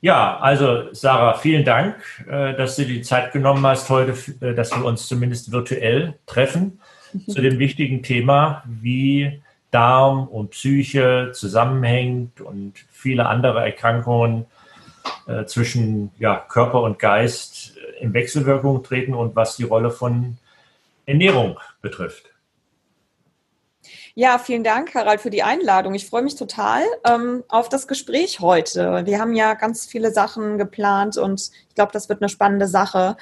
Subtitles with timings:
[0.00, 1.96] Ja, also Sarah, vielen Dank,
[2.28, 6.80] äh, dass du die Zeit genommen hast heute, äh, dass wir uns zumindest virtuell treffen
[7.12, 7.28] mhm.
[7.28, 14.46] zu dem wichtigen Thema, wie Darm und Psyche zusammenhängt und viele andere Erkrankungen
[15.26, 20.36] äh, zwischen ja, Körper und Geist in Wechselwirkung treten und was die Rolle von
[21.06, 22.33] Ernährung betrifft.
[24.16, 25.92] Ja, vielen Dank, Harald, für die Einladung.
[25.92, 29.02] Ich freue mich total ähm, auf das Gespräch heute.
[29.06, 33.16] Wir haben ja ganz viele Sachen geplant und ich glaube, das wird eine spannende Sache.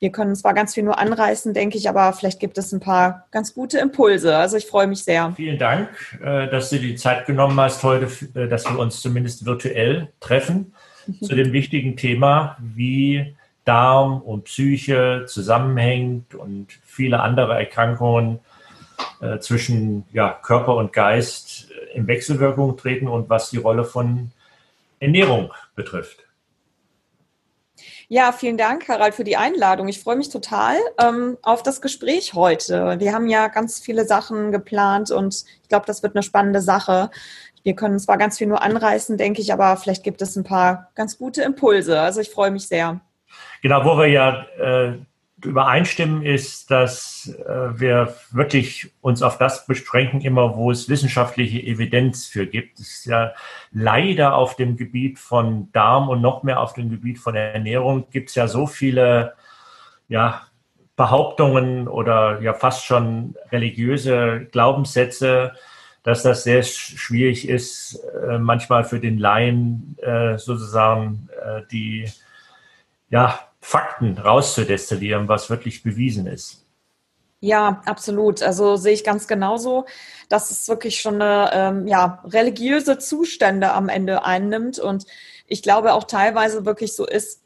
[0.00, 3.26] Wir können zwar ganz viel nur anreißen, denke ich, aber vielleicht gibt es ein paar
[3.30, 4.36] ganz gute Impulse.
[4.36, 5.32] Also ich freue mich sehr.
[5.34, 5.88] Vielen Dank,
[6.22, 10.74] äh, dass du die Zeit genommen hast heute, äh, dass wir uns zumindest virtuell treffen
[11.06, 11.22] mhm.
[11.22, 13.34] zu dem wichtigen Thema, wie
[13.64, 18.40] Darm und Psyche zusammenhängt und viele andere Erkrankungen
[19.20, 24.30] äh, zwischen ja, Körper und Geist äh, in Wechselwirkung treten und was die Rolle von
[25.00, 26.24] Ernährung betrifft.
[28.08, 29.88] Ja, vielen Dank, Harald, für die Einladung.
[29.88, 33.00] Ich freue mich total ähm, auf das Gespräch heute.
[33.00, 37.10] Wir haben ja ganz viele Sachen geplant und ich glaube, das wird eine spannende Sache.
[37.62, 40.90] Wir können zwar ganz viel nur anreißen, denke ich, aber vielleicht gibt es ein paar
[40.94, 41.98] ganz gute Impulse.
[41.98, 43.00] Also ich freue mich sehr.
[43.62, 44.98] Genau, wo wir ja äh,
[45.44, 52.26] übereinstimmen, ist, dass äh, wir wirklich uns auf das beschränken, immer wo es wissenschaftliche Evidenz
[52.26, 52.80] für gibt.
[52.80, 53.32] Es ist ja
[53.72, 58.30] leider auf dem Gebiet von Darm und noch mehr auf dem Gebiet von Ernährung gibt
[58.30, 59.34] es ja so viele
[60.08, 60.42] ja,
[60.96, 65.52] Behauptungen oder ja fast schon religiöse Glaubenssätze,
[66.02, 72.08] dass das sehr schwierig ist, äh, manchmal für den Laien äh, sozusagen äh, die
[73.10, 76.66] ja, Fakten rauszudestillieren, was wirklich bewiesen ist.
[77.40, 78.42] Ja, absolut.
[78.42, 79.86] Also sehe ich ganz genauso,
[80.28, 84.78] dass es wirklich schon eine ähm, ja, religiöse Zustände am Ende einnimmt.
[84.78, 85.06] Und
[85.46, 87.40] ich glaube auch teilweise wirklich so ist,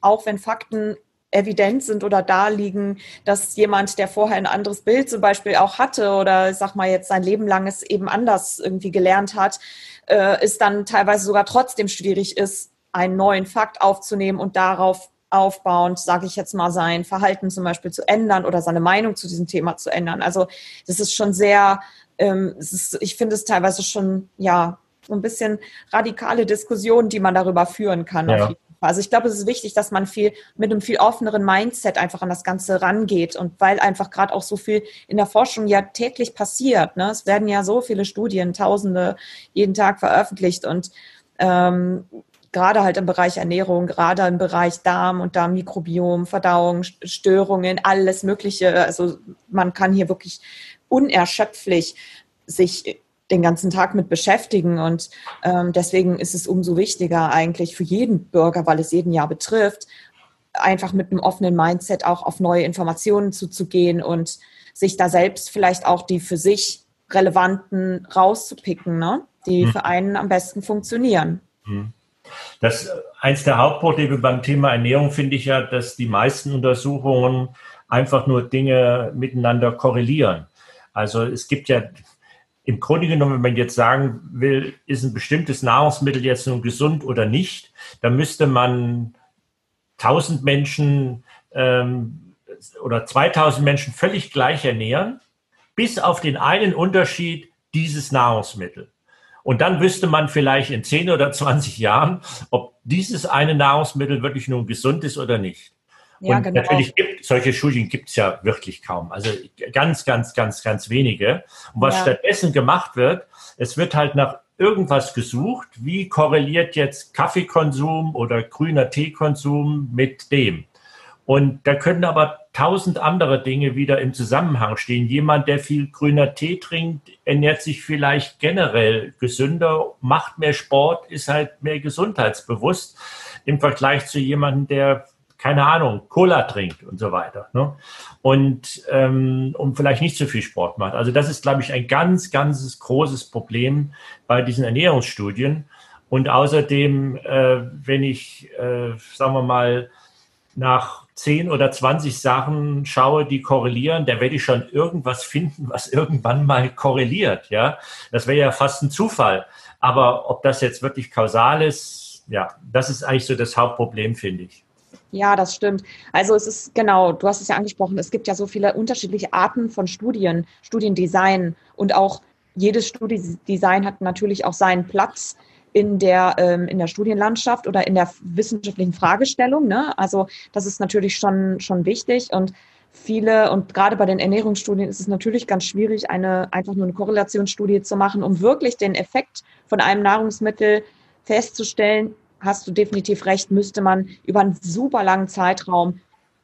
[0.00, 0.96] auch wenn Fakten
[1.32, 5.78] evident sind oder da liegen, dass jemand, der vorher ein anderes Bild zum Beispiel auch
[5.80, 9.58] hatte oder ich sag mal jetzt sein Leben lang es eben anders irgendwie gelernt hat,
[10.06, 15.98] äh, ist dann teilweise sogar trotzdem schwierig ist, einen neuen Fakt aufzunehmen und darauf aufbauend,
[15.98, 19.46] sage ich jetzt mal, sein Verhalten zum Beispiel zu ändern oder seine Meinung zu diesem
[19.46, 20.22] Thema zu ändern.
[20.22, 20.46] Also
[20.86, 21.80] das ist schon sehr,
[22.18, 25.58] ähm, ist, ich finde es teilweise schon, ja, so ein bisschen
[25.92, 28.28] radikale Diskussionen, die man darüber führen kann.
[28.28, 28.52] Ja.
[28.80, 32.22] Also ich glaube, es ist wichtig, dass man viel mit einem viel offeneren Mindset einfach
[32.22, 35.82] an das Ganze rangeht und weil einfach gerade auch so viel in der Forschung ja
[35.82, 36.96] täglich passiert.
[36.96, 37.10] Ne?
[37.10, 39.16] Es werden ja so viele Studien, Tausende
[39.52, 40.90] jeden Tag veröffentlicht und
[41.38, 42.04] ähm,
[42.54, 48.82] gerade halt im Bereich Ernährung, gerade im Bereich Darm und Darmmikrobiom, Verdauung, Störungen, alles Mögliche.
[48.84, 50.40] Also man kann hier wirklich
[50.88, 51.96] unerschöpflich
[52.46, 55.10] sich den ganzen Tag mit beschäftigen und
[55.42, 59.86] ähm, deswegen ist es umso wichtiger eigentlich für jeden Bürger, weil es jeden Jahr betrifft,
[60.52, 64.38] einfach mit einem offenen Mindset auch auf neue Informationen zuzugehen und
[64.74, 69.26] sich da selbst vielleicht auch die für sich relevanten rauszupicken, ne?
[69.46, 69.72] die hm.
[69.72, 71.40] für einen am besten funktionieren.
[71.64, 71.93] Hm.
[72.60, 72.90] Das
[73.20, 77.50] eins der Hauptprobleme beim Thema Ernährung finde ich ja, dass die meisten Untersuchungen
[77.88, 80.46] einfach nur Dinge miteinander korrelieren.
[80.92, 81.82] Also es gibt ja
[82.64, 87.04] im Grunde genommen, wenn man jetzt sagen will, ist ein bestimmtes Nahrungsmittel jetzt nun gesund
[87.04, 89.14] oder nicht, dann müsste man
[89.98, 92.36] 1000 Menschen ähm,
[92.82, 95.20] oder 2000 Menschen völlig gleich ernähren,
[95.74, 98.93] bis auf den einen Unterschied dieses Nahrungsmittel.
[99.44, 104.48] Und dann wüsste man vielleicht in 10 oder 20 Jahren, ob dieses eine Nahrungsmittel wirklich
[104.48, 105.72] nun gesund ist oder nicht.
[106.20, 106.62] Ja, und genau.
[106.62, 109.12] natürlich gibt solche Studien gibt es ja wirklich kaum.
[109.12, 109.30] Also
[109.72, 111.44] ganz, ganz, ganz, ganz wenige.
[111.74, 112.02] Und was ja.
[112.02, 113.26] stattdessen gemacht wird,
[113.58, 120.64] es wird halt nach irgendwas gesucht, wie korreliert jetzt Kaffeekonsum oder grüner Teekonsum mit dem.
[121.26, 125.08] Und da können aber tausend andere Dinge wieder im Zusammenhang stehen.
[125.08, 131.28] Jemand, der viel grüner Tee trinkt, ernährt sich vielleicht generell gesünder, macht mehr Sport, ist
[131.28, 132.96] halt mehr gesundheitsbewusst
[133.44, 135.06] im Vergleich zu jemandem, der
[135.36, 137.48] keine Ahnung, Cola trinkt und so weiter.
[137.52, 137.74] Ne?
[138.22, 140.94] Und ähm, um vielleicht nicht so viel Sport macht.
[140.94, 143.92] Also das ist, glaube ich, ein ganz, ganz großes Problem
[144.26, 145.66] bei diesen Ernährungsstudien.
[146.08, 149.90] Und außerdem, äh, wenn ich, äh, sagen wir mal,
[150.54, 155.86] nach 10 oder 20 Sachen schaue, die korrelieren, da werde ich schon irgendwas finden, was
[155.86, 157.50] irgendwann mal korreliert.
[157.50, 157.78] Ja,
[158.10, 159.46] das wäre ja fast ein Zufall.
[159.78, 164.44] Aber ob das jetzt wirklich kausal ist, ja, das ist eigentlich so das Hauptproblem, finde
[164.44, 164.64] ich.
[165.12, 165.84] Ja, das stimmt.
[166.12, 169.32] Also es ist genau, du hast es ja angesprochen, es gibt ja so viele unterschiedliche
[169.32, 172.22] Arten von Studien, Studiendesign und auch
[172.56, 175.36] jedes Studiendesign hat natürlich auch seinen Platz
[175.74, 179.66] in der, ähm, in der Studienlandschaft oder in der wissenschaftlichen Fragestellung.
[179.66, 179.92] Ne?
[179.98, 182.52] Also das ist natürlich schon, schon wichtig und
[182.92, 186.92] viele und gerade bei den Ernährungsstudien ist es natürlich ganz schwierig, eine einfach nur eine
[186.92, 190.84] Korrelationsstudie zu machen, um wirklich den Effekt von einem Nahrungsmittel
[191.24, 192.14] festzustellen.
[192.38, 196.00] Hast du definitiv recht, müsste man über einen super langen Zeitraum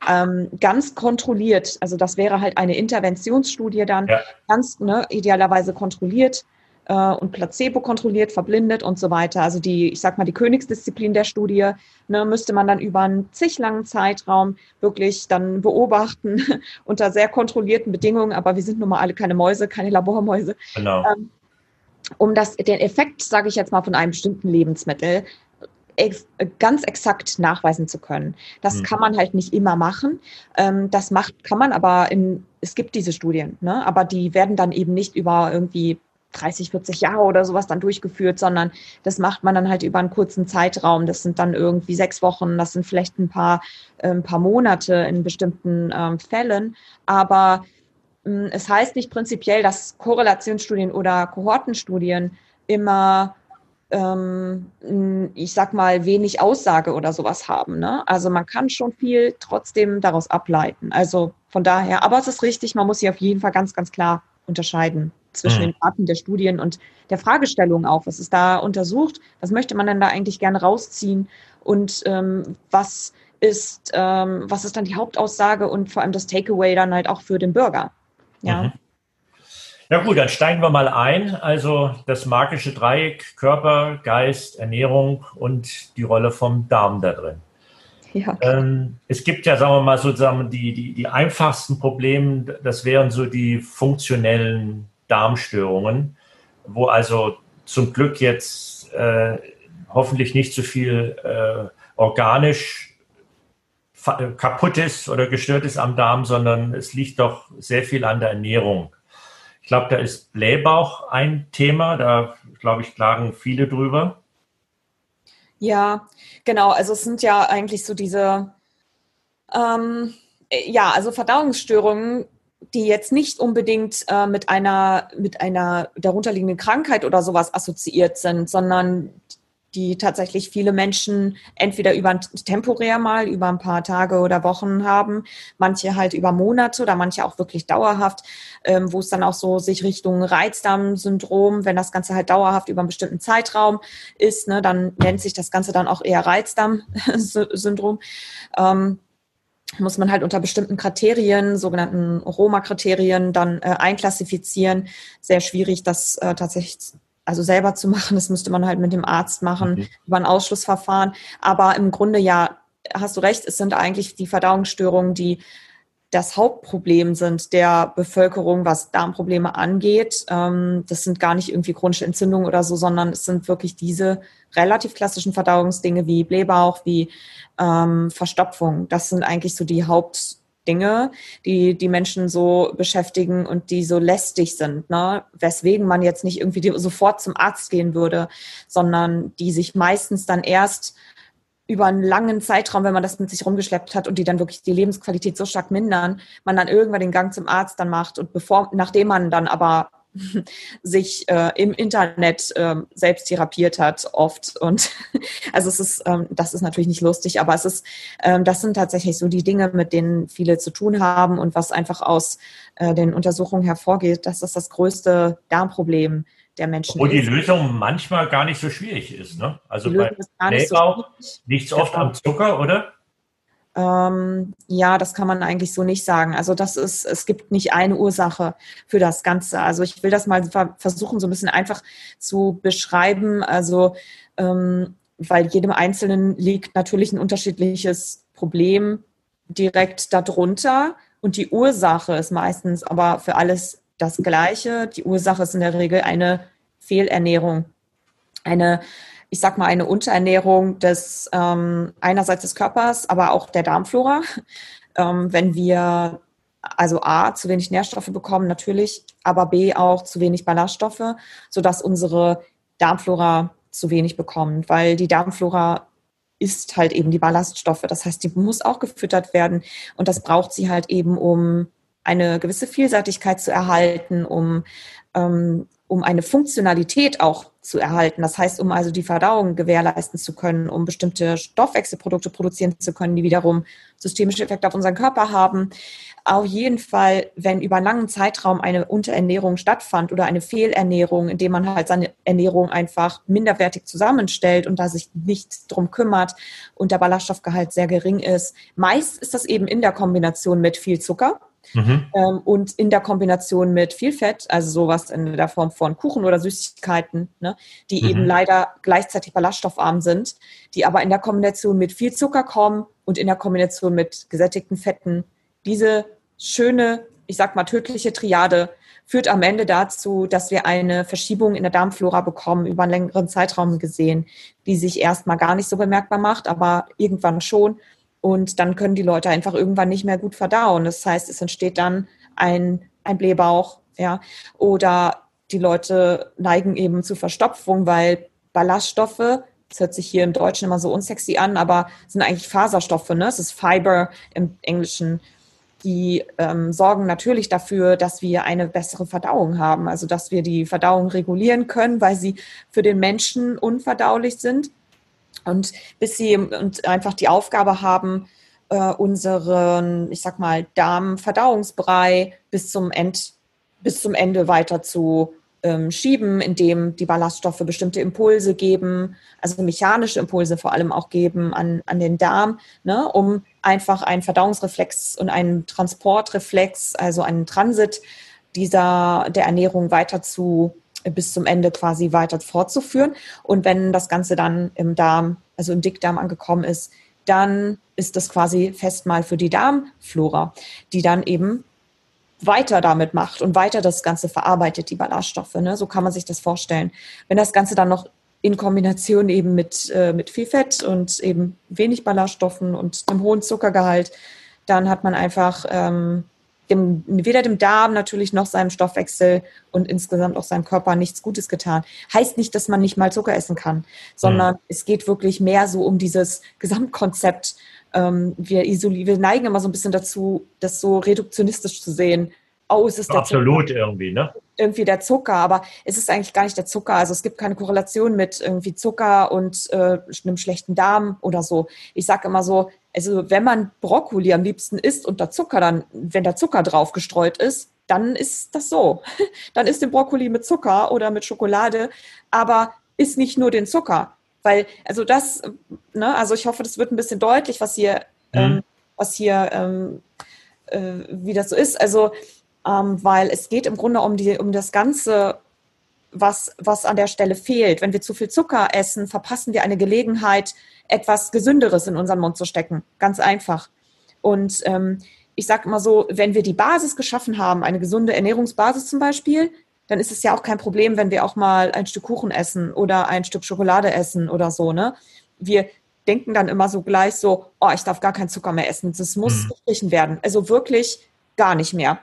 [0.09, 4.19] ähm, ganz kontrolliert, also das wäre halt eine Interventionsstudie dann, ja.
[4.49, 6.45] ganz ne, idealerweise kontrolliert
[6.87, 9.43] äh, und Placebo kontrolliert, verblindet und so weiter.
[9.43, 11.71] Also die, ich sag mal, die Königsdisziplin der Studie
[12.09, 16.43] ne, müsste man dann über einen zig langen Zeitraum wirklich dann beobachten
[16.85, 18.33] unter sehr kontrollierten Bedingungen.
[18.33, 20.57] Aber wir sind nun mal alle keine Mäuse, keine Labormäuse.
[20.75, 21.05] Genau.
[21.07, 21.31] Ähm,
[22.19, 25.25] um das, den Effekt, sage ich jetzt mal, von einem bestimmten Lebensmittel
[25.97, 26.27] ex
[26.59, 28.35] ganz exakt nachweisen zu können.
[28.63, 28.83] Das mhm.
[28.85, 30.21] kann man halt nicht immer machen.
[30.57, 33.87] Ähm, das macht, kann man aber in, es gibt diese Studien, ne?
[33.87, 35.99] aber die werden dann eben nicht über irgendwie
[36.33, 38.71] 30, 40 Jahre oder sowas dann durchgeführt, sondern
[39.03, 41.07] das macht man dann halt über einen kurzen Zeitraum.
[41.07, 43.63] Das sind dann irgendwie sechs Wochen, das sind vielleicht ein paar,
[43.99, 46.77] äh, ein paar Monate in bestimmten ähm, Fällen.
[47.07, 47.65] Aber
[48.25, 52.37] äh, es heißt nicht prinzipiell, dass Korrelationsstudien oder Kohortenstudien
[52.67, 53.35] immer
[53.91, 54.67] ähm,
[55.35, 57.81] ich sag mal, wenig Aussage oder sowas haben.
[57.81, 58.05] Ne?
[58.07, 60.93] Also man kann schon viel trotzdem daraus ableiten.
[60.93, 63.91] Also von daher, aber es ist richtig, man muss sich auf jeden Fall ganz, ganz
[63.91, 65.67] klar unterscheiden zwischen mhm.
[65.67, 66.79] den Arten der Studien und
[67.11, 68.07] der Fragestellung auch.
[68.07, 69.21] Was ist da untersucht?
[69.41, 71.29] Was möchte man denn da eigentlich gerne rausziehen?
[71.63, 76.75] Und ähm, was ist, ähm, was ist dann die Hauptaussage und vor allem das Takeaway
[76.75, 77.93] dann halt auch für den Bürger?
[78.43, 78.65] Ja.
[78.65, 78.73] Mhm.
[79.91, 81.35] Ja gut, dann steigen wir mal ein.
[81.35, 87.41] Also das magische Dreieck, Körper, Geist, Ernährung und die Rolle vom Darm da drin.
[88.13, 88.39] Ja.
[88.41, 93.11] Ähm, es gibt ja, sagen wir mal, sozusagen die, die, die einfachsten Probleme, das wären
[93.11, 96.17] so die funktionellen Darmstörungen,
[96.67, 99.39] wo also zum Glück jetzt äh,
[99.89, 102.97] hoffentlich nicht so viel äh, organisch
[104.37, 108.31] kaputt ist oder gestört ist am Darm, sondern es liegt doch sehr viel an der
[108.31, 108.95] Ernährung.
[109.61, 114.23] Ich glaube, da ist Blähbauch ein Thema, da glaube ich, klagen viele drüber.
[115.59, 116.09] Ja,
[116.45, 116.71] genau.
[116.71, 118.55] Also es sind ja eigentlich so diese,
[119.55, 120.15] ähm,
[120.67, 122.27] ja, also Verdauungsstörungen
[122.75, 128.49] die jetzt nicht unbedingt äh, mit einer mit einer darunterliegenden Krankheit oder sowas assoziiert sind,
[128.51, 129.11] sondern
[129.75, 135.25] die tatsächlich viele Menschen entweder über temporär mal über ein paar Tage oder Wochen haben,
[135.59, 138.21] manche halt über Monate oder manche auch wirklich dauerhaft,
[138.65, 142.81] ähm, wo es dann auch so sich Richtung Reizdarmsyndrom, wenn das Ganze halt dauerhaft über
[142.81, 143.81] einen bestimmten Zeitraum
[144.19, 148.01] ist, ne, dann nennt sich das Ganze dann auch eher Reizdarmsyndrom.
[148.59, 148.99] Ähm,
[149.79, 154.89] muss man halt unter bestimmten Kriterien, sogenannten Roma-Kriterien, dann äh, einklassifizieren.
[155.21, 156.79] Sehr schwierig, das äh, tatsächlich
[157.25, 158.17] also selber zu machen.
[158.17, 159.89] Das müsste man halt mit dem Arzt machen, mhm.
[160.07, 161.15] über ein Ausschlussverfahren.
[161.41, 162.59] Aber im Grunde ja,
[162.93, 165.39] hast du recht, es sind eigentlich die Verdauungsstörungen, die
[166.11, 170.25] das Hauptproblem sind der Bevölkerung, was Darmprobleme angeht.
[170.29, 174.21] Ähm, das sind gar nicht irgendwie chronische Entzündungen oder so, sondern es sind wirklich diese
[174.57, 177.11] relativ klassischen Verdauungsdinge wie Blähbauch, wie
[177.61, 178.89] ähm, Verstopfung.
[178.89, 181.13] Das sind eigentlich so die Hauptdinge,
[181.45, 185.25] die die Menschen so beschäftigen und die so lästig sind, ne?
[185.33, 188.29] weswegen man jetzt nicht irgendwie sofort zum Arzt gehen würde,
[188.67, 190.97] sondern die sich meistens dann erst
[191.71, 194.63] über einen langen Zeitraum, wenn man das mit sich rumgeschleppt hat und die dann wirklich
[194.63, 198.33] die Lebensqualität so stark mindern, man dann irgendwann den Gang zum Arzt dann macht und
[198.33, 199.91] bevor, nachdem man dann aber
[200.83, 204.91] sich äh, im Internet äh, selbst therapiert hat oft und
[205.53, 207.87] also es ist ähm, das ist natürlich nicht lustig aber es ist
[208.21, 211.71] ähm, das sind tatsächlich so die Dinge mit denen viele zu tun haben und was
[211.71, 212.39] einfach aus
[212.81, 214.27] äh, den Untersuchungen hervorgeht.
[214.27, 216.25] Dass das das größte Darmproblem
[216.59, 217.13] der Menschen ist.
[217.13, 219.39] die Lösung manchmal gar nicht so schwierig ist.
[219.39, 219.59] Ne?
[219.69, 222.93] Also bei Blähbauch so liegt es oft am Zucker, oder?
[223.77, 226.35] Ähm, ja, das kann man eigentlich so nicht sagen.
[226.35, 228.55] Also das ist, es gibt nicht eine Ursache
[228.87, 229.61] für das Ganze.
[229.61, 230.43] Also ich will das mal
[230.79, 231.83] versuchen, so ein bisschen einfach
[232.19, 233.43] zu beschreiben.
[233.43, 233.95] Also
[234.37, 239.05] ähm, weil jedem Einzelnen liegt natürlich ein unterschiedliches Problem
[239.49, 240.97] direkt darunter.
[241.21, 244.87] Und die Ursache ist meistens aber für alles das Gleiche.
[244.89, 246.41] Die Ursache ist in der Regel eine
[246.79, 247.67] Fehlernährung,
[248.45, 248.81] eine,
[249.29, 254.23] ich sag mal, eine Unterernährung des ähm, einerseits des Körpers, aber auch der Darmflora.
[254.97, 256.21] Ähm, wenn wir
[256.63, 261.15] also A, zu wenig Nährstoffe bekommen, natürlich, aber B, auch zu wenig Ballaststoffe,
[261.49, 262.43] sodass unsere
[262.79, 265.87] Darmflora zu wenig bekommt, weil die Darmflora
[266.39, 267.83] ist halt eben die Ballaststoffe.
[267.83, 269.63] Das heißt, die muss auch gefüttert werden
[269.97, 271.69] und das braucht sie halt eben, um
[272.05, 274.65] eine gewisse Vielseitigkeit zu erhalten, um,
[275.15, 278.23] ähm, um eine Funktionalität auch zu erhalten.
[278.23, 283.17] Das heißt, um also die Verdauung gewährleisten zu können, um bestimmte Stoffwechselprodukte produzieren zu können,
[283.17, 283.65] die wiederum
[283.99, 285.71] systemische Effekte auf unseren Körper haben.
[286.25, 291.53] Auf jeden Fall, wenn über einen langen Zeitraum eine Unterernährung stattfand oder eine Fehlernährung, indem
[291.53, 296.35] man halt seine Ernährung einfach minderwertig zusammenstellt und da sich nicht drum kümmert
[296.75, 298.55] und der Ballaststoffgehalt sehr gering ist.
[298.75, 301.41] Meist ist das eben in der Kombination mit viel Zucker
[301.75, 302.07] Mhm.
[302.15, 306.25] Ähm, und in der Kombination mit viel Fett, also sowas in der Form von Kuchen
[306.25, 307.57] oder Süßigkeiten, ne,
[307.91, 308.09] die mhm.
[308.09, 310.37] eben leider gleichzeitig ballaststoffarm sind,
[310.75, 314.77] die aber in der Kombination mit viel Zucker kommen und in der Kombination mit gesättigten
[314.77, 315.25] Fetten.
[315.67, 316.07] Diese
[316.39, 318.71] schöne, ich sag mal, tödliche Triade
[319.11, 323.29] führt am Ende dazu, dass wir eine Verschiebung in der Darmflora bekommen, über einen längeren
[323.29, 324.27] Zeitraum gesehen,
[324.67, 327.81] die sich erstmal gar nicht so bemerkbar macht, aber irgendwann schon
[328.21, 330.85] und dann können die Leute einfach irgendwann nicht mehr gut verdauen.
[330.85, 334.21] Das heißt, es entsteht dann ein, ein Blähbauch, ja.
[334.59, 340.67] Oder die Leute neigen eben zu Verstopfung, weil Ballaststoffe, das hört sich hier im Deutschen
[340.67, 343.27] immer so unsexy an, aber sind eigentlich Faserstoffe, ne?
[343.27, 345.21] Es ist Fiber im Englischen.
[345.83, 350.67] Die ähm, sorgen natürlich dafür, dass wir eine bessere Verdauung haben, also dass wir die
[350.67, 352.35] Verdauung regulieren können, weil sie
[352.69, 354.71] für den Menschen unverdaulich sind
[355.45, 358.29] und bis sie und einfach die Aufgabe haben,
[358.71, 363.33] äh, unseren, ich sag mal, Darmverdauungsbrei bis zum End,
[363.83, 370.21] bis zum Ende weiter zu ähm, schieben, indem die Ballaststoffe bestimmte Impulse geben, also mechanische
[370.21, 375.29] Impulse vor allem auch geben an, an den Darm, ne, um einfach einen Verdauungsreflex und
[375.29, 378.01] einen Transportreflex, also einen Transit
[378.57, 383.15] dieser der Ernährung weiter zu bis zum Ende quasi weiter fortzuführen.
[383.43, 386.93] Und wenn das Ganze dann im Darm, also im Dickdarm angekommen ist,
[387.25, 390.55] dann ist das quasi Festmahl für die Darmflora,
[390.93, 391.65] die dann eben
[392.41, 395.55] weiter damit macht und weiter das Ganze verarbeitet, die Ballaststoffe.
[395.55, 395.77] Ne?
[395.77, 396.91] So kann man sich das vorstellen.
[397.29, 398.07] Wenn das Ganze dann noch
[398.43, 403.43] in Kombination eben mit, äh, mit viel Fett und eben wenig Ballaststoffen und einem hohen
[403.43, 404.13] Zuckergehalt,
[404.65, 406.25] dann hat man einfach ähm,
[406.71, 411.49] dem, weder dem Darm natürlich noch seinem Stoffwechsel und insgesamt auch seinem Körper nichts Gutes
[411.49, 411.83] getan.
[412.15, 413.85] Heißt nicht, dass man nicht mal Zucker essen kann,
[414.15, 414.61] sondern mhm.
[414.69, 417.57] es geht wirklich mehr so um dieses Gesamtkonzept.
[417.93, 422.33] Ähm, wir, wir neigen immer so ein bisschen dazu, das so reduktionistisch zu sehen.
[422.69, 423.81] Oh, es ist der Absolut Zucker.
[423.81, 424.33] irgendwie, ne?
[424.57, 426.95] Irgendwie der Zucker, aber es ist eigentlich gar nicht der Zucker.
[426.95, 431.67] Also es gibt keine Korrelation mit irgendwie Zucker und äh, einem schlechten Darm oder so.
[431.95, 435.85] Ich sage immer so, also wenn man Brokkoli am liebsten isst und da Zucker dann,
[435.93, 439.03] wenn da Zucker drauf gestreut ist, dann ist das so.
[439.55, 441.91] Dann isst den Brokkoli mit Zucker oder mit Schokolade,
[442.31, 444.17] aber isst nicht nur den Zucker.
[444.43, 445.43] Weil, also das,
[445.93, 448.41] ne, also ich hoffe, das wird ein bisschen deutlich, was hier, mhm.
[448.41, 448.63] ähm,
[448.97, 450.03] was hier, ähm,
[450.67, 451.81] äh, wie das so ist.
[451.81, 452.13] Also,
[452.67, 455.39] ähm, weil es geht im Grunde um die, um das Ganze,
[456.13, 457.81] was, was an der Stelle fehlt.
[457.81, 460.55] Wenn wir zu viel Zucker essen, verpassen wir eine Gelegenheit,
[460.89, 462.83] etwas Gesünderes in unseren Mund zu stecken.
[462.99, 463.69] Ganz einfach.
[464.21, 464.99] Und ähm,
[465.35, 469.53] ich sage immer so, wenn wir die Basis geschaffen haben, eine gesunde Ernährungsbasis zum Beispiel,
[469.87, 472.73] dann ist es ja auch kein Problem, wenn wir auch mal ein Stück Kuchen essen
[472.73, 474.73] oder ein Stück Schokolade essen oder so.
[474.73, 474.95] Ne?
[475.39, 475.67] Wir
[476.07, 478.93] denken dann immer so gleich so, oh, ich darf gar keinen Zucker mehr essen.
[478.97, 479.49] Das muss mhm.
[479.49, 480.19] gestrichen werden.
[480.23, 481.99] Also wirklich gar nicht mehr.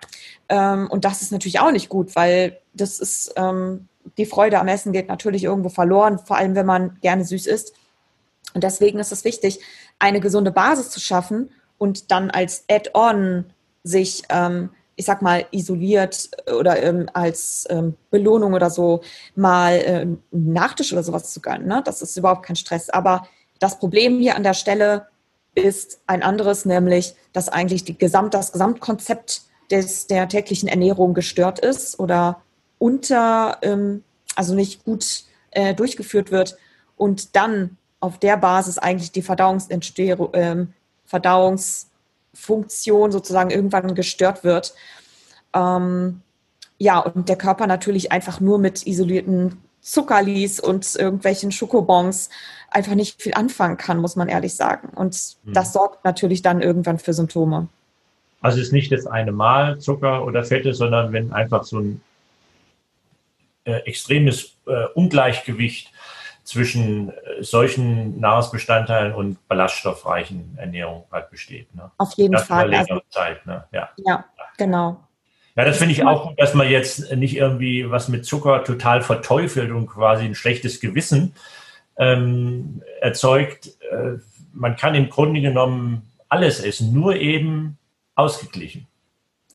[0.50, 3.88] Ähm, und das ist natürlich auch nicht gut, weil das ist, ähm,
[4.18, 7.74] die Freude am Essen geht natürlich irgendwo verloren, vor allem wenn man gerne süß isst.
[8.54, 9.60] Und deswegen ist es wichtig,
[10.00, 13.46] eine gesunde Basis zu schaffen und dann als Add-on
[13.84, 19.02] sich, ähm, ich sag mal, isoliert oder ähm, als ähm, Belohnung oder so
[19.36, 21.68] mal äh, Nachtisch oder sowas zu gönnen.
[21.68, 21.82] Ne?
[21.86, 22.90] Das ist überhaupt kein Stress.
[22.90, 23.28] Aber
[23.60, 25.08] das Problem hier an der Stelle
[25.56, 32.00] ist ein anderes, nämlich, dass eigentlich Gesamt, das Gesamtkonzept des, der täglichen Ernährung gestört ist
[32.00, 32.42] oder
[32.80, 34.04] unter, ähm,
[34.36, 36.58] also nicht gut äh, durchgeführt wird
[36.96, 40.74] und dann auf der Basis eigentlich die Verdauungsentstehung, ähm,
[41.06, 44.76] Verdauungsfunktion sozusagen irgendwann gestört wird.
[45.54, 46.22] Ähm,
[46.78, 52.30] ja, und der Körper natürlich einfach nur mit isolierten Zuckerlis und irgendwelchen Schokobons
[52.70, 54.90] einfach nicht viel anfangen kann, muss man ehrlich sagen.
[54.90, 55.54] Und mhm.
[55.54, 57.68] das sorgt natürlich dann irgendwann für Symptome.
[58.42, 62.02] Also es ist nicht das eine Mal Zucker oder Fette, sondern wenn einfach so ein
[63.68, 65.92] äh, extremes äh, Ungleichgewicht
[66.44, 71.76] zwischen äh, solchen Nahrungsbestandteilen und ballaststoffreichen Ernährung halt besteht.
[71.76, 71.92] Ne?
[71.98, 72.74] Auf jeden das Fall.
[72.74, 73.66] Also, Zeit, ne?
[73.74, 73.90] ja.
[73.98, 74.26] ja,
[74.58, 75.04] genau.
[75.58, 79.02] Ja, das finde ich auch gut, dass man jetzt nicht irgendwie was mit Zucker total
[79.02, 81.34] verteufelt und quasi ein schlechtes Gewissen
[81.98, 83.72] ähm, erzeugt.
[83.92, 84.20] Äh,
[84.54, 87.78] man kann im Grunde genommen alles essen, nur eben
[88.16, 88.88] ausgeglichen.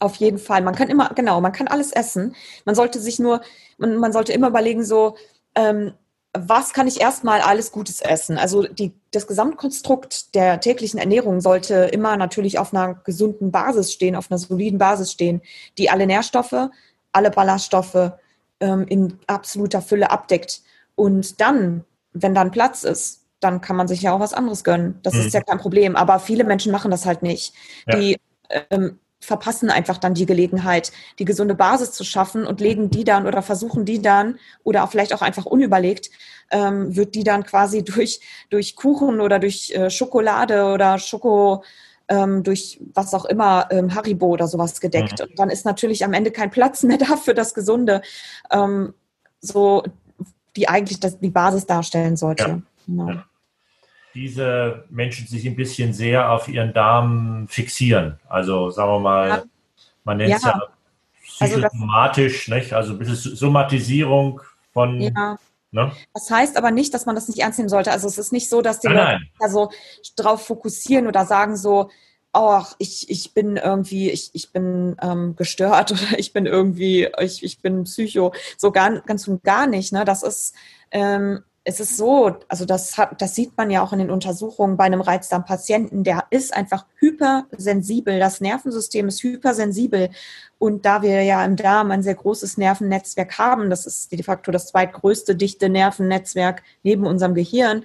[0.03, 0.63] Auf jeden Fall.
[0.63, 2.35] Man kann immer, genau, man kann alles essen.
[2.65, 3.41] Man sollte sich nur,
[3.83, 5.17] man, man sollte immer überlegen, so,
[5.55, 5.93] ähm,
[6.33, 8.39] was kann ich erstmal alles Gutes essen?
[8.39, 14.17] Also die, das Gesamtkonstrukt der täglichen Ernährung sollte immer natürlich auf einer gesunden Basis stehen,
[14.17, 15.43] auf einer soliden Basis stehen,
[15.77, 16.71] die alle Nährstoffe,
[17.13, 18.13] alle Ballaststoffe
[18.61, 20.63] ähm, in absoluter Fülle abdeckt.
[20.95, 21.85] Und dann,
[22.15, 25.01] wenn dann Platz ist, dann kann man sich ja auch was anderes gönnen.
[25.03, 25.21] Das mhm.
[25.21, 25.97] ist ja kein Problem.
[25.97, 27.53] Aber viele Menschen machen das halt nicht.
[27.87, 27.99] Ja.
[27.99, 28.17] Die
[28.71, 33.27] ähm, verpassen einfach dann die Gelegenheit, die gesunde Basis zu schaffen und legen die dann
[33.27, 36.11] oder versuchen die dann oder auch vielleicht auch einfach unüberlegt,
[36.51, 41.63] ähm, wird die dann quasi durch, durch Kuchen oder durch äh, Schokolade oder Schoko,
[42.09, 45.21] ähm, durch was auch immer, ähm, Haribo oder sowas gedeckt.
[45.21, 45.27] Mhm.
[45.27, 48.03] Und dann ist natürlich am Ende kein Platz mehr da für das Gesunde,
[48.51, 48.93] ähm,
[49.41, 49.85] so
[50.57, 52.43] die eigentlich das, die Basis darstellen sollte.
[52.43, 52.63] Ja.
[52.87, 53.09] Genau.
[53.09, 53.25] Ja
[54.15, 58.19] diese Menschen sich ein bisschen sehr auf ihren Darm fixieren.
[58.29, 59.43] Also sagen wir mal, ja.
[60.05, 60.69] man nennt es ja, ja
[61.23, 62.73] psychosomatisch, also, nicht?
[62.73, 64.41] also ein bisschen Somatisierung
[64.73, 65.01] von.
[65.01, 65.39] Ja.
[65.71, 65.91] Ne?
[66.13, 67.93] Das heißt aber nicht, dass man das nicht ernst nehmen sollte.
[67.93, 69.71] Also es ist nicht so, dass die nein, Leute also
[70.17, 71.91] drauf fokussieren oder sagen so,
[72.33, 77.43] ach, ich, ich bin irgendwie, ich, ich bin ähm, gestört oder ich bin irgendwie, ich,
[77.43, 78.35] ich bin Psycho.
[78.59, 79.93] So gar, ganz und gar nicht.
[79.93, 80.05] Ne?
[80.05, 80.55] Das ist
[80.91, 84.77] ähm, es ist so, also das, hat, das sieht man ja auch in den Untersuchungen
[84.77, 88.19] bei einem Reizdarmpatienten, der ist einfach hypersensibel.
[88.19, 90.11] Das Nervensystem ist hypersensibel.
[90.59, 94.51] Und da wir ja im Darm ein sehr großes Nervennetzwerk haben, das ist de facto
[94.51, 97.85] das zweitgrößte dichte Nervennetzwerk neben unserem Gehirn,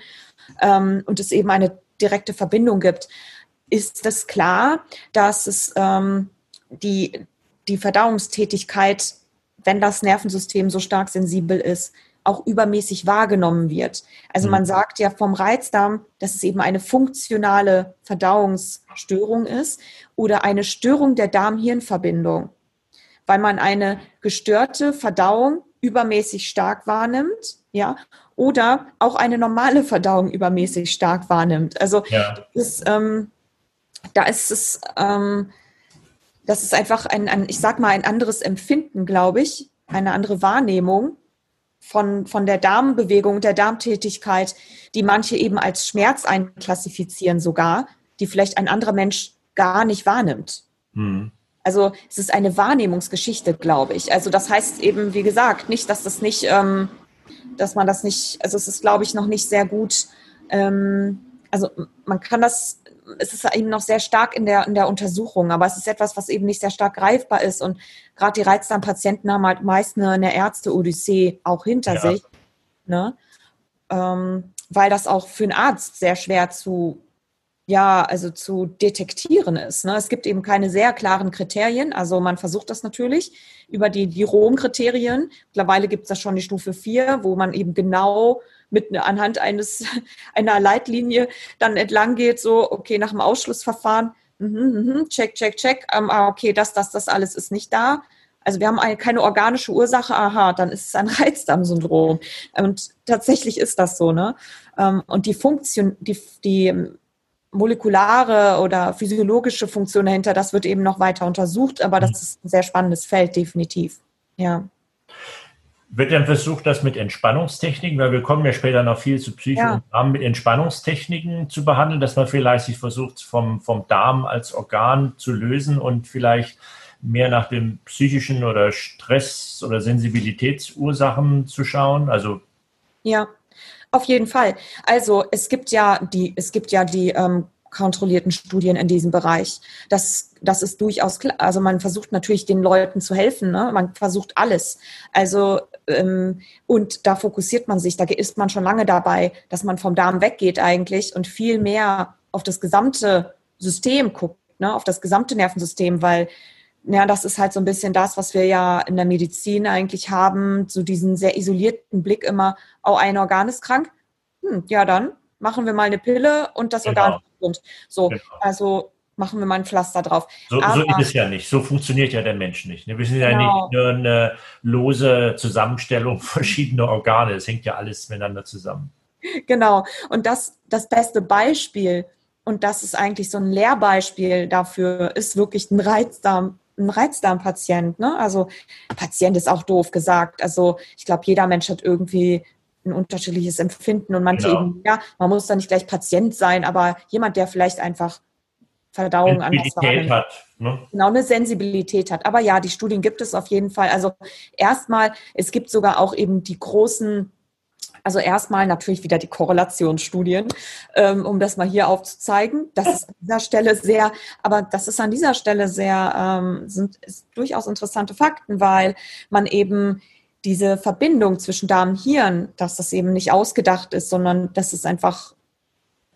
[0.62, 3.08] ähm, und es eben eine direkte Verbindung gibt,
[3.70, 6.30] ist es klar, dass es ähm,
[6.70, 7.26] die,
[7.68, 9.16] die Verdauungstätigkeit,
[9.64, 11.94] wenn das Nervensystem so stark sensibel ist,
[12.28, 14.04] auch übermäßig wahrgenommen wird.
[14.34, 14.68] Also man mhm.
[14.68, 19.80] sagt ja vom Reizdarm, dass es eben eine funktionale Verdauungsstörung ist
[20.16, 22.50] oder eine Störung der Darm-Hirn-Verbindung,
[23.26, 27.96] weil man eine gestörte Verdauung übermäßig stark wahrnimmt, ja,
[28.36, 31.80] oder auch eine normale Verdauung übermäßig stark wahrnimmt.
[31.80, 32.46] Also ja.
[32.54, 33.32] das, ähm,
[34.14, 35.52] da ist es, ähm,
[36.46, 40.42] das ist einfach ein, ein, ich sag mal, ein anderes Empfinden, glaube ich, eine andere
[40.42, 41.16] Wahrnehmung
[41.80, 44.56] von, von der Darmbewegung, der Darmtätigkeit,
[44.96, 47.88] die manche eben als Schmerz einklassifizieren sogar,
[48.20, 50.64] die vielleicht ein anderer Mensch gar nicht wahrnimmt.
[50.94, 51.32] Mhm.
[51.64, 54.14] Also es ist eine Wahrnehmungsgeschichte, glaube ich.
[54.14, 56.88] Also das heißt eben, wie gesagt, nicht, dass das nicht, ähm,
[57.58, 60.08] dass man das nicht, also es ist, glaube ich, noch nicht sehr gut.
[60.50, 61.20] Ähm,
[61.52, 61.70] also
[62.06, 62.80] man kann das
[63.20, 66.18] es ist eben noch sehr stark in der, in der Untersuchung, aber es ist etwas,
[66.18, 67.62] was eben nicht sehr stark greifbar ist.
[67.62, 67.80] Und
[68.16, 72.02] gerade die Reizdarmpatienten haben halt meist eine, eine Ärzte-Odyssee auch hinter ja.
[72.02, 72.24] sich.
[72.86, 73.18] Ne?
[73.90, 77.02] Ähm, weil das auch für einen Arzt sehr schwer zu,
[77.70, 79.84] ja, also zu detektieren ist.
[79.84, 79.98] Ne?
[79.98, 81.92] Es gibt eben keine sehr klaren Kriterien.
[81.92, 83.34] Also man versucht das natürlich
[83.68, 85.30] über die, die Rom-Kriterien.
[85.48, 89.84] Mittlerweile gibt es da schon die Stufe 4, wo man eben genau mit anhand eines
[90.34, 91.28] einer Leitlinie
[91.60, 96.30] dann entlang geht, so okay nach dem Ausschlussverfahren, mhm, mhm, check, check, check, ähm, ah,
[96.30, 98.02] okay, das, das, das alles ist nicht da.
[98.46, 102.22] Also wir haben eine, keine organische Ursache, aha, dann ist es ein Reizdarmsyndrom.
[102.54, 104.38] Und tatsächlich ist das so, ne?
[104.78, 106.94] Ähm, und die Funktion, die, die
[107.58, 112.16] molekulare oder physiologische Funktion dahinter, das wird eben noch weiter untersucht, aber das mhm.
[112.16, 114.00] ist ein sehr spannendes Feld, definitiv.
[114.38, 114.64] Ja.
[115.90, 119.62] Wird dann versucht, das mit Entspannungstechniken, weil wir kommen ja später noch viel zu Psycho
[119.62, 119.74] ja.
[119.76, 124.54] und Darm, mit Entspannungstechniken zu behandeln, dass man vielleicht sich versucht, vom, vom Darm als
[124.54, 126.60] Organ zu lösen und vielleicht
[127.02, 132.10] mehr nach den psychischen oder Stress- oder Sensibilitätsursachen zu schauen?
[132.10, 132.42] Also
[133.04, 133.28] ja,
[133.98, 134.56] auf jeden Fall.
[134.86, 139.60] Also es gibt ja die, es gibt ja die ähm, kontrollierten Studien in diesem Bereich.
[139.90, 141.36] Das, das ist durchaus klar.
[141.40, 143.52] Also man versucht natürlich den Leuten zu helfen.
[143.52, 143.72] Ne?
[143.74, 144.80] Man versucht alles.
[145.14, 147.98] Also ähm, und da fokussiert man sich.
[147.98, 152.16] Da ist man schon lange dabei, dass man vom Darm weggeht eigentlich und viel mehr
[152.32, 154.74] auf das gesamte System guckt, ne?
[154.74, 156.30] auf das gesamte Nervensystem, weil
[156.88, 160.10] ja, das ist halt so ein bisschen das, was wir ja in der Medizin eigentlich
[160.10, 163.92] haben, so diesen sehr isolierten Blick immer, oh, ein Organ ist krank.
[164.42, 167.02] Hm, ja, dann machen wir mal eine Pille und das genau.
[167.02, 167.62] Organ gesund.
[167.90, 168.22] So, genau.
[168.40, 170.28] also machen wir mal ein Pflaster drauf.
[170.50, 171.50] So, Aber, so ist es ja nicht.
[171.50, 172.88] So funktioniert ja der Mensch nicht.
[172.88, 172.98] Ne?
[172.98, 173.64] Wir sind ja genau.
[173.64, 177.34] nicht nur eine lose Zusammenstellung verschiedener Organe.
[177.34, 178.92] Es hängt ja alles miteinander zusammen.
[179.46, 179.86] Genau.
[180.10, 182.06] Und das, das beste Beispiel,
[182.46, 188.00] und das ist eigentlich so ein Lehrbeispiel dafür, ist wirklich ein Reizdarm, ein Reizdarmpatient.
[188.00, 188.18] Ne?
[188.18, 188.48] Also
[188.96, 190.44] Patient ist auch doof gesagt.
[190.44, 192.44] Also ich glaube, jeder Mensch hat irgendwie
[192.86, 194.62] ein unterschiedliches Empfinden und manche genau.
[194.62, 198.22] eben, ja, man muss da nicht gleich Patient sein, aber jemand, der vielleicht einfach
[198.92, 200.10] Verdauung anders wahrnimmt.
[200.10, 200.46] hat.
[200.58, 200.80] Ne?
[200.92, 202.26] Genau, eine Sensibilität hat.
[202.26, 203.90] Aber ja, die Studien gibt es auf jeden Fall.
[203.90, 204.14] Also
[204.54, 207.32] erstmal, es gibt sogar auch eben die großen
[208.08, 210.48] also erstmal natürlich wieder die Korrelationsstudien,
[210.96, 212.72] ähm, um das mal hier aufzuzeigen.
[212.74, 217.00] Das ist an dieser Stelle sehr, aber das ist an dieser Stelle sehr, ähm, sind
[217.36, 218.96] durchaus interessante Fakten, weil
[219.30, 220.02] man eben
[220.46, 224.86] diese Verbindung zwischen Darm und Hirn, dass das eben nicht ausgedacht ist, sondern dass es
[224.86, 225.36] einfach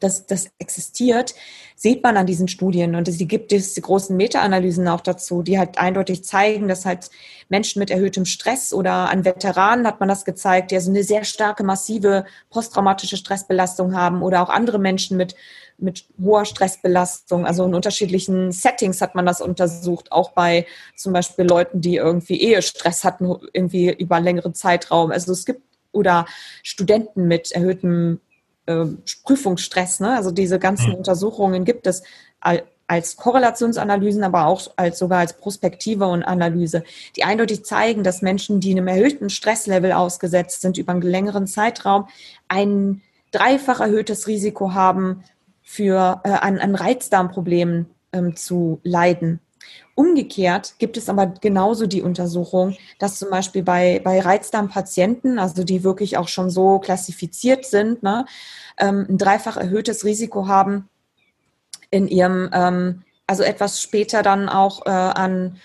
[0.03, 1.35] das, das existiert,
[1.75, 2.95] sieht man an diesen Studien.
[2.95, 7.09] Und es gibt es die großen Meta-Analysen auch dazu, die halt eindeutig zeigen, dass halt
[7.49, 11.23] Menschen mit erhöhtem Stress oder an Veteranen hat man das gezeigt, die also eine sehr
[11.23, 15.35] starke, massive posttraumatische Stressbelastung haben oder auch andere Menschen mit,
[15.77, 17.45] mit hoher Stressbelastung.
[17.45, 22.41] Also in unterschiedlichen Settings hat man das untersucht, auch bei zum Beispiel Leuten, die irgendwie
[22.41, 25.11] Ehestress hatten, irgendwie über einen längeren Zeitraum.
[25.11, 25.61] Also es gibt
[25.93, 26.25] oder
[26.63, 28.21] Studenten mit erhöhtem
[28.71, 28.85] äh,
[29.23, 29.99] Prüfungsstress.
[29.99, 30.15] Ne?
[30.15, 30.95] Also diese ganzen mhm.
[30.95, 32.03] Untersuchungen gibt es
[32.87, 36.83] als Korrelationsanalysen, aber auch als sogar als Prospektive und Analyse,
[37.15, 42.07] die eindeutig zeigen, dass Menschen, die einem erhöhten Stresslevel ausgesetzt sind über einen längeren Zeitraum,
[42.47, 45.23] ein dreifach erhöhtes Risiko haben,
[45.71, 49.39] für äh, an, an Reizdarmproblemen ähm, zu leiden.
[49.95, 55.83] Umgekehrt gibt es aber genauso die Untersuchung, dass zum Beispiel bei, bei Reizdarmpatienten, also die
[55.83, 58.25] wirklich auch schon so klassifiziert sind, ne,
[58.77, 60.89] ähm, ein dreifach erhöhtes Risiko haben,
[61.91, 65.57] in ihrem, ähm, also etwas später dann auch äh, an,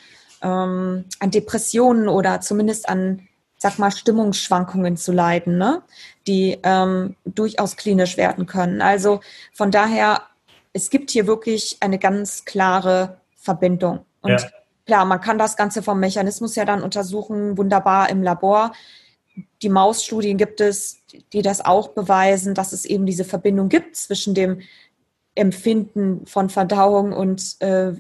[0.42, 3.26] ähm, an Depressionen oder zumindest an,
[3.58, 5.82] sag mal, Stimmungsschwankungen zu leiden, ne?
[6.26, 8.82] die ähm, durchaus klinisch werden können.
[8.82, 9.20] Also
[9.52, 10.22] von daher,
[10.72, 14.04] es gibt hier wirklich eine ganz klare Verbindung.
[14.20, 14.50] Und ja.
[14.84, 18.72] klar, man kann das Ganze vom Mechanismus ja dann untersuchen, wunderbar im Labor.
[19.62, 20.98] Die Mausstudien gibt es,
[21.32, 24.60] die das auch beweisen, dass es eben diese Verbindung gibt zwischen dem
[25.34, 27.92] Empfinden von Verdauung und äh,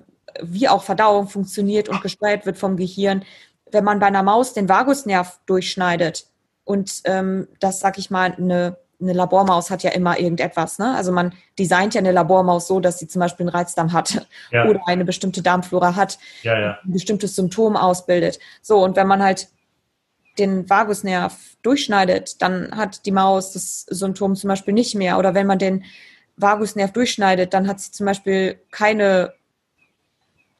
[0.42, 3.24] wie auch Verdauung funktioniert und gesteuert wird vom Gehirn.
[3.70, 6.26] Wenn man bei einer Maus den Vagusnerv durchschneidet
[6.64, 10.78] und ähm, das, sag ich mal, eine eine Labormaus hat ja immer irgendetwas.
[10.78, 10.94] Ne?
[10.94, 14.66] Also man designt ja eine Labormaus so, dass sie zum Beispiel einen Reizdarm hat ja.
[14.66, 16.78] oder eine bestimmte Darmflora hat, ja, ja.
[16.84, 18.38] ein bestimmtes Symptom ausbildet.
[18.62, 19.48] So, und wenn man halt
[20.38, 25.18] den Vagusnerv durchschneidet, dann hat die Maus das Symptom zum Beispiel nicht mehr.
[25.18, 25.84] Oder wenn man den
[26.36, 29.32] Vagusnerv durchschneidet, dann hat sie zum Beispiel keine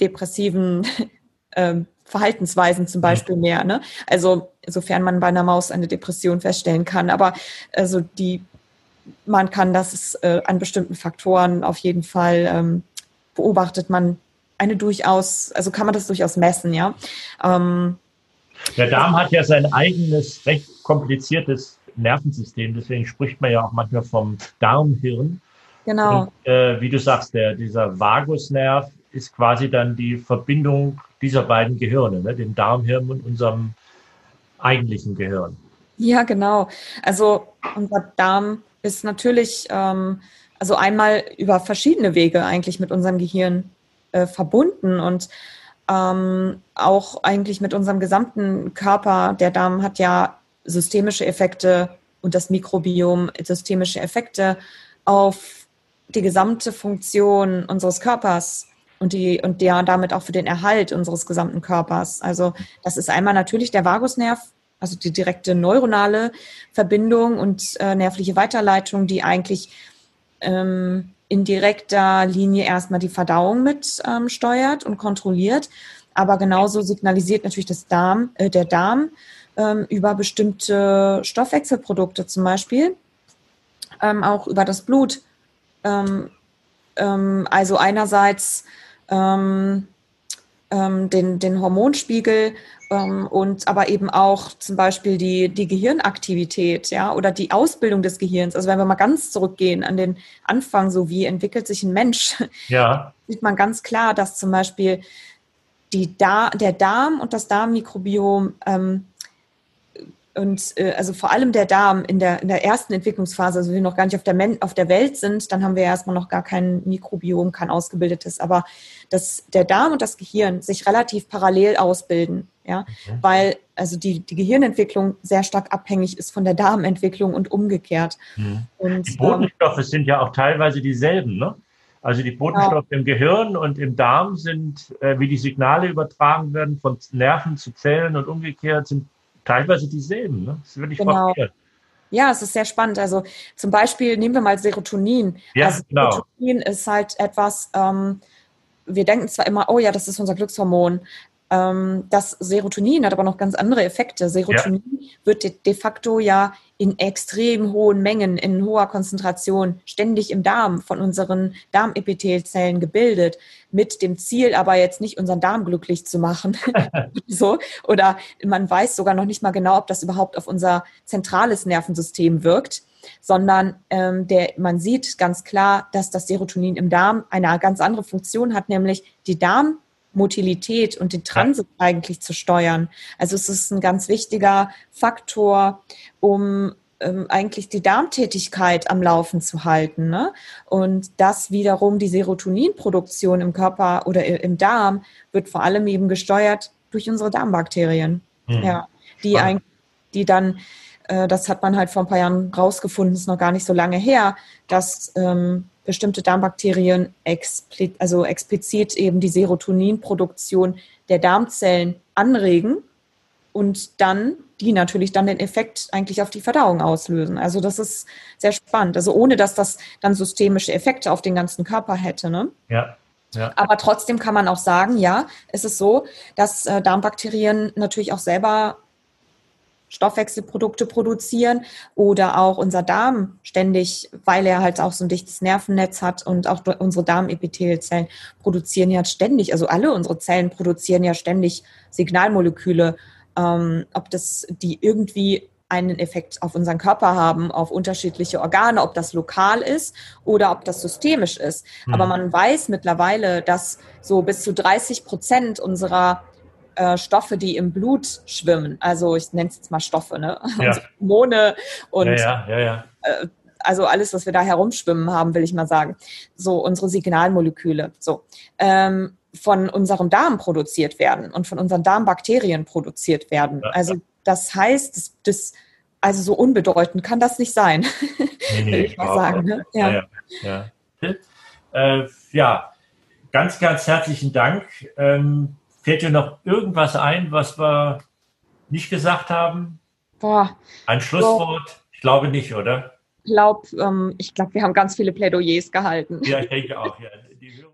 [0.01, 0.87] depressiven
[1.57, 3.65] ähm, Verhaltensweisen zum Beispiel mehr.
[3.65, 3.81] Ne?
[4.07, 7.11] Also sofern man bei einer Maus eine Depression feststellen kann.
[7.11, 7.35] Aber
[7.75, 8.43] also die,
[9.27, 12.83] man kann das äh, an bestimmten Faktoren auf jeden Fall ähm,
[13.35, 14.19] beobachtet man
[14.59, 16.95] eine durchaus, also kann man das durchaus messen, ja.
[17.45, 17.99] Ähm,
[18.77, 24.03] der Darm hat ja sein eigenes recht kompliziertes Nervensystem, deswegen spricht man ja auch manchmal
[24.03, 25.41] vom Darmhirn.
[25.85, 26.23] Genau.
[26.23, 31.79] Und, äh, wie du sagst, der, dieser Vagusnerv ist quasi dann die Verbindung dieser beiden
[31.79, 32.35] Gehirne, ne?
[32.35, 33.75] dem Darmhirn und unserem
[34.59, 35.57] eigentlichen Gehirn.
[35.97, 36.69] Ja, genau.
[37.03, 40.21] Also unser Darm ist natürlich, ähm,
[40.59, 43.71] also einmal über verschiedene Wege eigentlich mit unserem Gehirn
[44.13, 45.29] äh, verbunden und
[45.89, 49.37] ähm, auch eigentlich mit unserem gesamten Körper.
[49.39, 54.59] Der Darm hat ja systemische Effekte und das Mikrobiom systemische Effekte
[55.05, 55.67] auf
[56.09, 58.67] die gesamte Funktion unseres Körpers
[58.99, 62.23] und die und der damit auch für den Erhalt unseres gesamten Körpers.
[62.23, 64.41] Also das ist einmal natürlich der Vagusnerv,
[64.81, 66.33] also die direkte neuronale
[66.73, 69.71] Verbindung und äh, nervliche Weiterleitung, die eigentlich
[70.41, 75.69] ähm, in direkter Linie erstmal die Verdauung mit ähm, steuert und kontrolliert,
[76.15, 79.11] aber genauso signalisiert natürlich das Darm, äh, der Darm
[79.57, 82.97] ähm, über bestimmte Stoffwechselprodukte zum Beispiel,
[84.03, 85.21] ähm, auch über das Blut.
[85.85, 86.31] Ähm,
[86.97, 88.65] ähm, also einerseits
[89.09, 89.89] ähm,
[90.71, 92.55] ähm, den, den Hormonspiegel
[92.91, 98.19] ähm, und aber eben auch zum Beispiel die, die Gehirnaktivität, ja, oder die Ausbildung des
[98.19, 98.57] Gehirns.
[98.57, 102.37] Also wenn wir mal ganz zurückgehen an den Anfang, so wie entwickelt sich ein Mensch,
[102.69, 103.13] ja.
[103.29, 105.01] sieht man ganz klar, dass zum Beispiel
[105.93, 109.07] die da der Darm und das Darmmikrobiom ähm,
[110.37, 113.81] und äh, also vor allem der Darm in der, in der ersten Entwicklungsphase, also wir
[113.81, 116.29] noch gar nicht auf der, Men auf der Welt sind, dann haben wir erstmal noch
[116.29, 118.39] gar kein Mikrobiom, kein ausgebildetes.
[118.41, 118.65] Aber
[119.11, 123.23] dass der Darm und das Gehirn sich relativ parallel ausbilden, ja, mhm.
[123.23, 128.19] weil also die, die Gehirnentwicklung sehr stark abhängig ist von der Darmentwicklung und umgekehrt.
[128.37, 128.63] Mhm.
[128.79, 131.55] Und, die Botenstoffe ähm, sind ja auch teilweise dieselben, ne?
[132.03, 132.99] Also die Botenstoffe ja.
[132.99, 137.73] im Gehirn und im Darm sind, äh, wie die Signale übertragen werden von Nerven zu
[137.73, 139.09] Zellen und umgekehrt, sind
[139.47, 140.45] teilweise dieselben.
[140.45, 140.59] Ne?
[140.61, 141.33] Das ist wirklich genau.
[142.11, 142.99] Ja, es ist sehr spannend.
[142.99, 143.25] Also
[143.57, 145.39] zum Beispiel nehmen wir mal Serotonin.
[145.55, 146.11] Ja, also genau.
[146.11, 148.21] Serotonin ist halt etwas, ähm,
[148.87, 151.01] wir denken zwar immer, oh ja, das ist unser Glückshormon.
[151.49, 154.29] Ähm, das Serotonin hat aber noch ganz andere Effekte.
[154.29, 155.09] Serotonin ja.
[155.25, 160.83] wird de, de, facto ja in extrem hohen Mengen, in hoher Konzentration, ständig im Darm
[160.83, 163.39] von unseren Darmepithelzellen gebildet,
[163.71, 166.57] mit dem Ziel aber jetzt nicht unseren Darm glücklich zu machen.
[167.27, 167.59] so.
[167.87, 172.43] Oder man weiß sogar noch nicht mal genau, ob das überhaupt auf unser zentrales Nervensystem
[172.43, 172.83] wirkt
[173.21, 178.03] sondern ähm, der, man sieht ganz klar, dass das Serotonin im Darm eine ganz andere
[178.03, 179.79] Funktion hat, nämlich die Darm
[180.17, 181.87] Motilität und den Transit ja.
[181.87, 182.89] eigentlich zu steuern.
[183.19, 185.85] Also es ist ein ganz wichtiger Faktor,
[186.21, 190.09] um ähm, eigentlich die Darmtätigkeit am Laufen zu halten.
[190.09, 190.33] Ne?
[190.65, 196.73] Und das wiederum, die Serotoninproduktion im Körper oder im Darm, wird vor allem eben gesteuert
[196.91, 198.23] durch unsere Darmbakterien.
[198.47, 198.63] Mhm.
[198.63, 198.89] Ja,
[199.23, 199.61] die, ein,
[200.15, 200.59] die dann,
[201.09, 203.75] äh, das hat man halt vor ein paar Jahren rausgefunden, ist noch gar nicht so
[203.75, 212.79] lange her, dass ähm, bestimmte Darmbakterien expli also explizit eben die Serotoninproduktion der Darmzellen anregen
[213.53, 217.39] und dann die natürlich dann den Effekt eigentlich auf die Verdauung auslösen.
[217.39, 218.07] Also das ist
[218.39, 218.97] sehr spannend.
[218.97, 222.31] Also ohne dass das dann systemische Effekte auf den ganzen Körper hätte.
[222.31, 222.49] Ne?
[222.69, 222.97] Ja.
[223.35, 223.53] Ja.
[223.57, 228.19] Aber trotzdem kann man auch sagen, ja, es ist so, dass äh, Darmbakterien natürlich auch
[228.19, 228.79] selber
[229.89, 236.03] Stoffwechselprodukte produzieren oder auch unser Darm ständig, weil er halt auch so ein dichtes Nervennetz
[236.03, 238.09] hat und auch unsere Darmepithelzellen
[238.41, 242.97] produzieren ja ständig, also alle unsere Zellen produzieren ja ständig Signalmoleküle,
[243.37, 248.95] ähm, ob das die irgendwie einen Effekt auf unseren Körper haben, auf unterschiedliche Organe, ob
[248.95, 249.95] das lokal ist
[250.25, 251.67] oder ob das systemisch ist.
[251.87, 251.95] Mhm.
[251.95, 256.23] Aber man weiß mittlerweile, dass so bis zu 30 Prozent unserer
[256.77, 258.77] äh, Stoffe, die im Blut schwimmen.
[258.81, 260.41] Also ich nenne es jetzt mal Stoffe, ne?
[260.59, 260.67] Ja.
[260.67, 261.57] Also Hormone
[261.91, 263.27] und ja, ja, ja, äh,
[263.61, 265.97] also alles, was wir da herumschwimmen haben, will ich mal sagen.
[266.37, 267.93] So unsere Signalmoleküle.
[267.99, 268.25] So.
[268.59, 273.63] Ähm, von unserem Darm produziert werden und von unseren Darmbakterien produziert werden.
[273.65, 275.53] Also das heißt, das, das
[276.01, 277.85] also so unbedeutend kann das nicht sein,
[278.19, 279.45] nee, nee, will ich mal sagen.
[279.45, 279.65] Ne?
[279.73, 280.07] Ja.
[280.43, 280.71] Ja,
[281.03, 281.15] ja.
[281.73, 282.73] Äh, ja,
[283.33, 284.65] ganz, ganz herzlichen Dank.
[284.97, 287.99] Ähm, Fällt dir noch irgendwas ein, was wir
[288.71, 289.79] nicht gesagt haben?
[290.19, 290.57] Boah.
[290.87, 291.69] Ein Schlusswort?
[291.69, 291.75] So.
[291.93, 292.99] Ich glaube nicht, oder?
[293.23, 296.21] Glaub, ähm, ich glaube, wir haben ganz viele Plädoyers gehalten.
[296.25, 296.99] Ja, ich denke auch.
[296.99, 297.09] Ja.
[297.41, 297.65] Die